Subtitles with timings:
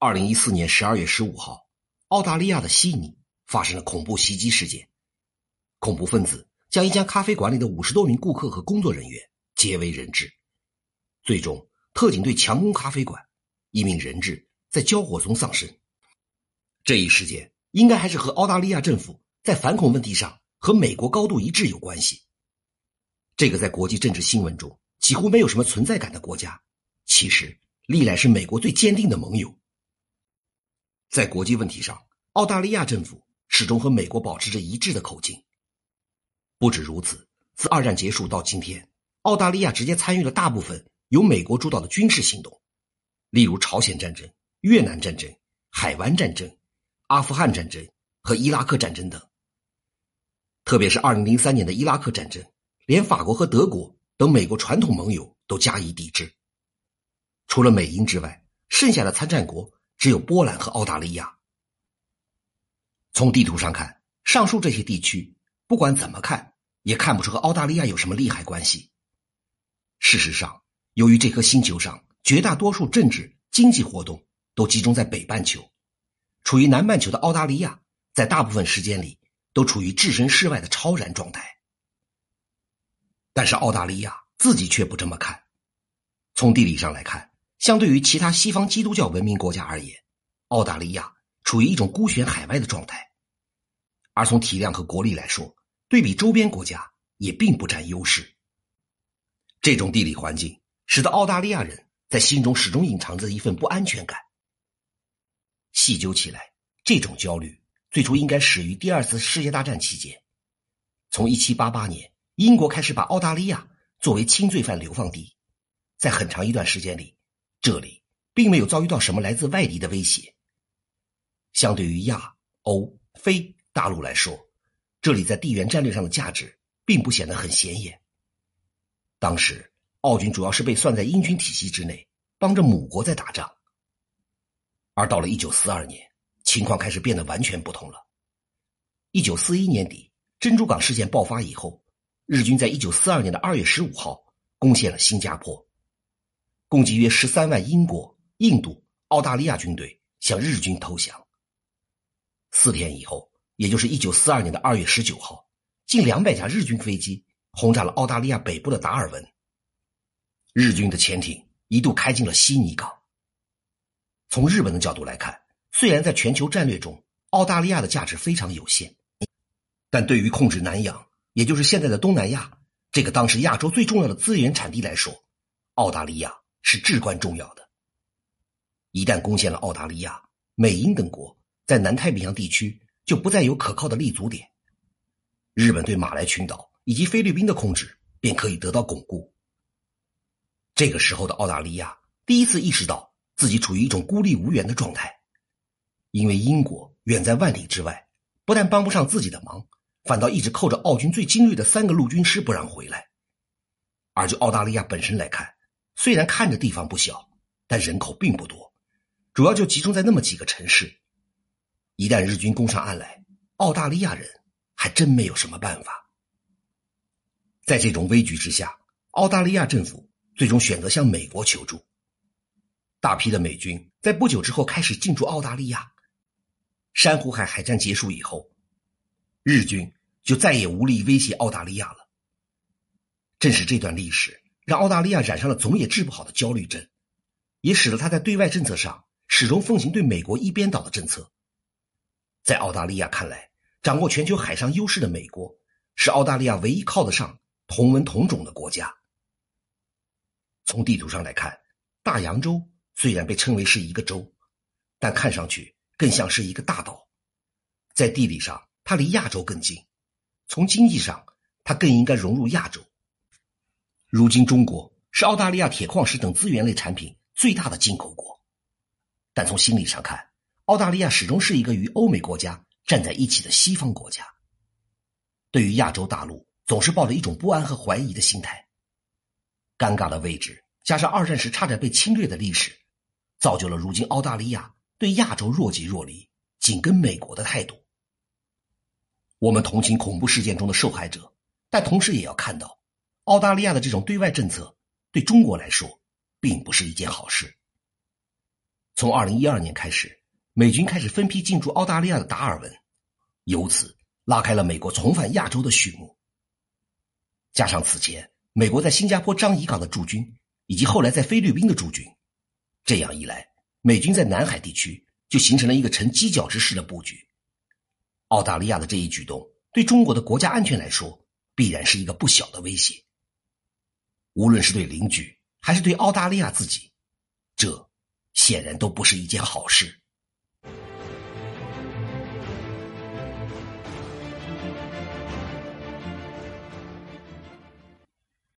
[0.00, 1.66] 二零一四年十二月十五号，
[2.06, 3.18] 澳大利亚的悉尼
[3.48, 4.88] 发生了恐怖袭击事件，
[5.80, 9.20] 恐怖分子将一家咖啡馆里的五十多名顾客和工作人员
[9.56, 10.32] 皆为人质。
[11.24, 13.20] 最终，特警队强攻咖啡馆，
[13.72, 15.68] 一名人质在交火中丧生。
[16.84, 22.22] 这一事件应该还是和澳大利亚政府在反恐问题上和美国高度一致有关系。
[23.36, 26.62] 这个在国际政治新闻中几乎没有什么存在感的国家，
[27.04, 29.52] 其实历来是美国最坚定的盟友。
[31.18, 32.00] 在国际问题上，
[32.34, 35.42] 澳大利亚政府始终和美国保持着一致的口径。
[36.58, 37.26] 不止如此，
[37.56, 38.88] 自二战结束到今天，
[39.22, 42.62] 澳大利亚直接参与了大部分由美国主导的军事行动，
[43.30, 45.28] 例如朝鲜战争、越南战争、
[45.70, 46.56] 海湾战争、
[47.08, 47.84] 阿富汗战争
[48.22, 49.20] 和伊拉克战争等。
[50.64, 52.40] 特别是二零零三年的伊拉克战争，
[52.86, 56.32] 连法国和德国等美国传统盟友都加以抵制。
[57.48, 59.68] 除了美英之外，剩下的参战国。
[59.98, 61.36] 只有波兰和澳大利亚。
[63.12, 65.34] 从地图上看，上述这些地区
[65.66, 68.92] 不管怎么看，也看不出和澳大利亚有什么利害关系。
[69.98, 70.62] 事实上，
[70.94, 75.68] 由于这颗星球上绝大多数政治、经济活动都集中在北半球，
[76.44, 77.80] 处于南半球的澳大利亚，
[78.14, 79.18] 在大部分时间里
[79.52, 81.58] 都处于置身事外的超然状态。
[83.32, 85.42] 但是澳大利亚自己却不这么看。
[86.34, 87.27] 从地理上来看。
[87.58, 89.96] 相对于其他西方基督教文明国家而言，
[90.48, 93.10] 澳大利亚处于一种孤悬海外的状态，
[94.14, 95.56] 而从体量和国力来说，
[95.88, 98.36] 对比周边国家也并不占优势。
[99.60, 104.18] 这种地理环境使得澳大利亚人在心中始终隐藏着一份不安全感。
[105.72, 106.52] 细究起来，
[106.84, 107.60] 这种焦虑
[107.90, 110.22] 最初应该始于第二次世界大战期间。
[111.10, 115.34] 从1788年，英国开始把澳大利亚作为轻罪犯流放地，
[115.96, 117.17] 在很长一段时间里。
[117.60, 118.02] 这里
[118.34, 120.34] 并没有遭遇到什么来自外敌的威胁。
[121.52, 124.38] 相对于亚、欧、非大陆来说，
[125.00, 128.00] 这里在地缘战略上的价值并不显得很显眼。
[129.18, 132.08] 当时，澳军主要是被算在英军体系之内，
[132.38, 133.50] 帮着母国在打仗。
[134.94, 136.08] 而到了一九四二年，
[136.44, 138.06] 情况开始变得完全不同了。
[139.10, 141.82] 一九四一年底，珍珠港事件爆发以后，
[142.26, 144.24] 日军在一九四二年的二月十五号
[144.58, 145.67] 攻陷了新加坡。
[146.68, 151.26] 共计约十三万英国、印度、澳大利亚军队向日军投降。
[152.50, 155.48] 四天以后，也就是一九四二年的二月十九号，
[155.86, 159.26] 近两百架日军飞机轰炸了澳大利亚北部的达尔文。
[160.52, 162.92] 日军的潜艇一度开进了悉尼港。
[164.28, 165.40] 从日本的角度来看，
[165.72, 168.94] 虽然在全球战略中，澳大利亚的价值非常有限，
[169.88, 172.58] 但对于控制南洋，也就是现在的东南亚
[172.92, 175.24] 这个当时亚洲最重要的资源产地来说，
[175.74, 176.34] 澳大利亚。
[176.62, 177.68] 是至关重要的。
[178.92, 180.22] 一旦攻陷了澳大利亚，
[180.54, 181.36] 美英等国
[181.66, 184.50] 在南太平洋地区就不再有可靠的立足点，
[185.54, 189.32] 日本对马来群岛以及菲律宾的控制便可以得到巩固。
[190.74, 195.20] 这个时候的澳大利亚第一次意识到自己处于一种孤立无援的状态，
[196.10, 198.08] 因为英国远在万里之外，
[198.44, 199.66] 不但帮不上自己的忙，
[200.04, 203.08] 反倒一直扣着澳军最精锐的三个陆军师不让回来。
[204.14, 205.54] 而就澳大利亚本身来看，
[206.00, 207.28] 虽然看着地方不小，
[207.66, 208.72] 但人口并不多，
[209.34, 211.00] 主要就集中在那么几个城市。
[211.96, 213.24] 一旦日军攻上岸来，
[213.56, 214.30] 澳大利亚人
[214.76, 216.08] 还真没有什么办法。
[217.64, 218.78] 在这种危局之下，
[219.10, 221.84] 澳大利亚政府最终选择向美国求助。
[223.00, 225.90] 大批的美军在不久之后开始进驻澳大利亚。
[226.94, 228.48] 珊瑚海海战结束以后，
[229.42, 229.92] 日军
[230.22, 232.08] 就再也无力威胁澳大利亚了。
[233.40, 234.40] 正是这段历史。
[234.68, 236.86] 让澳大利亚染上了总也治不好的焦虑症，
[237.62, 241.32] 也使得他在对外政策上始终奉行对美国一边倒的政策。
[242.42, 243.50] 在澳大利亚看来，
[243.80, 245.56] 掌握全球海上优势的美国
[245.94, 248.94] 是澳大利亚唯一靠得上、同文同种的国家。
[250.66, 251.58] 从地图上来看，
[252.02, 252.62] 大洋洲
[252.94, 254.34] 虽然被称为是一个洲，
[254.98, 257.08] 但看上去更像是一个大岛。
[257.94, 259.78] 在地理上，它离亚洲更近；
[260.46, 261.24] 从经济上，
[261.64, 262.84] 它更应该融入亚洲。
[264.10, 268.40] 如今，中国是澳大利亚铁矿石等资源类产品最大的进口国，
[269.34, 270.30] 但从心理上看，
[270.64, 274.26] 澳大利亚始终是一个与欧美国家站在一起的西方国家。
[275.50, 278.66] 对于亚洲大陆，总是抱着一种不安和怀疑的心态。
[279.76, 282.72] 尴尬的位置加上二战时差点被侵略的历史，
[283.38, 286.26] 造就了如今澳大利亚对亚洲若即若离、
[286.60, 287.76] 紧跟美国的态度。
[289.38, 291.30] 我们同情恐怖事件中的受害者，
[291.68, 292.77] 但同时也要看到。
[293.28, 294.74] 澳大利亚的这种对外政策，
[295.12, 296.00] 对中国来说，
[296.40, 297.54] 并不是一件好事。
[298.94, 300.22] 从二零一二年开始，
[300.54, 302.74] 美军开始分批进驻澳大利亚的达尔文，
[303.44, 303.94] 由此
[304.24, 306.16] 拉开了美国重返亚洲的序幕。
[307.52, 310.34] 加上此前美国在新加坡樟宜港的驻军，
[310.64, 312.06] 以及后来在菲律宾的驻军，
[312.86, 313.46] 这样一来，
[313.82, 317.28] 美军在南海地区就形成了一个呈犄角之势的布局。
[318.28, 321.22] 澳大利亚的这一举动，对中国的国家安全来说，
[321.54, 323.04] 必然是一个不小的威胁。
[324.34, 326.90] 无论是对邻居，还是对澳大利亚自己，
[327.56, 327.90] 这
[328.34, 330.00] 显然都不是一件好事。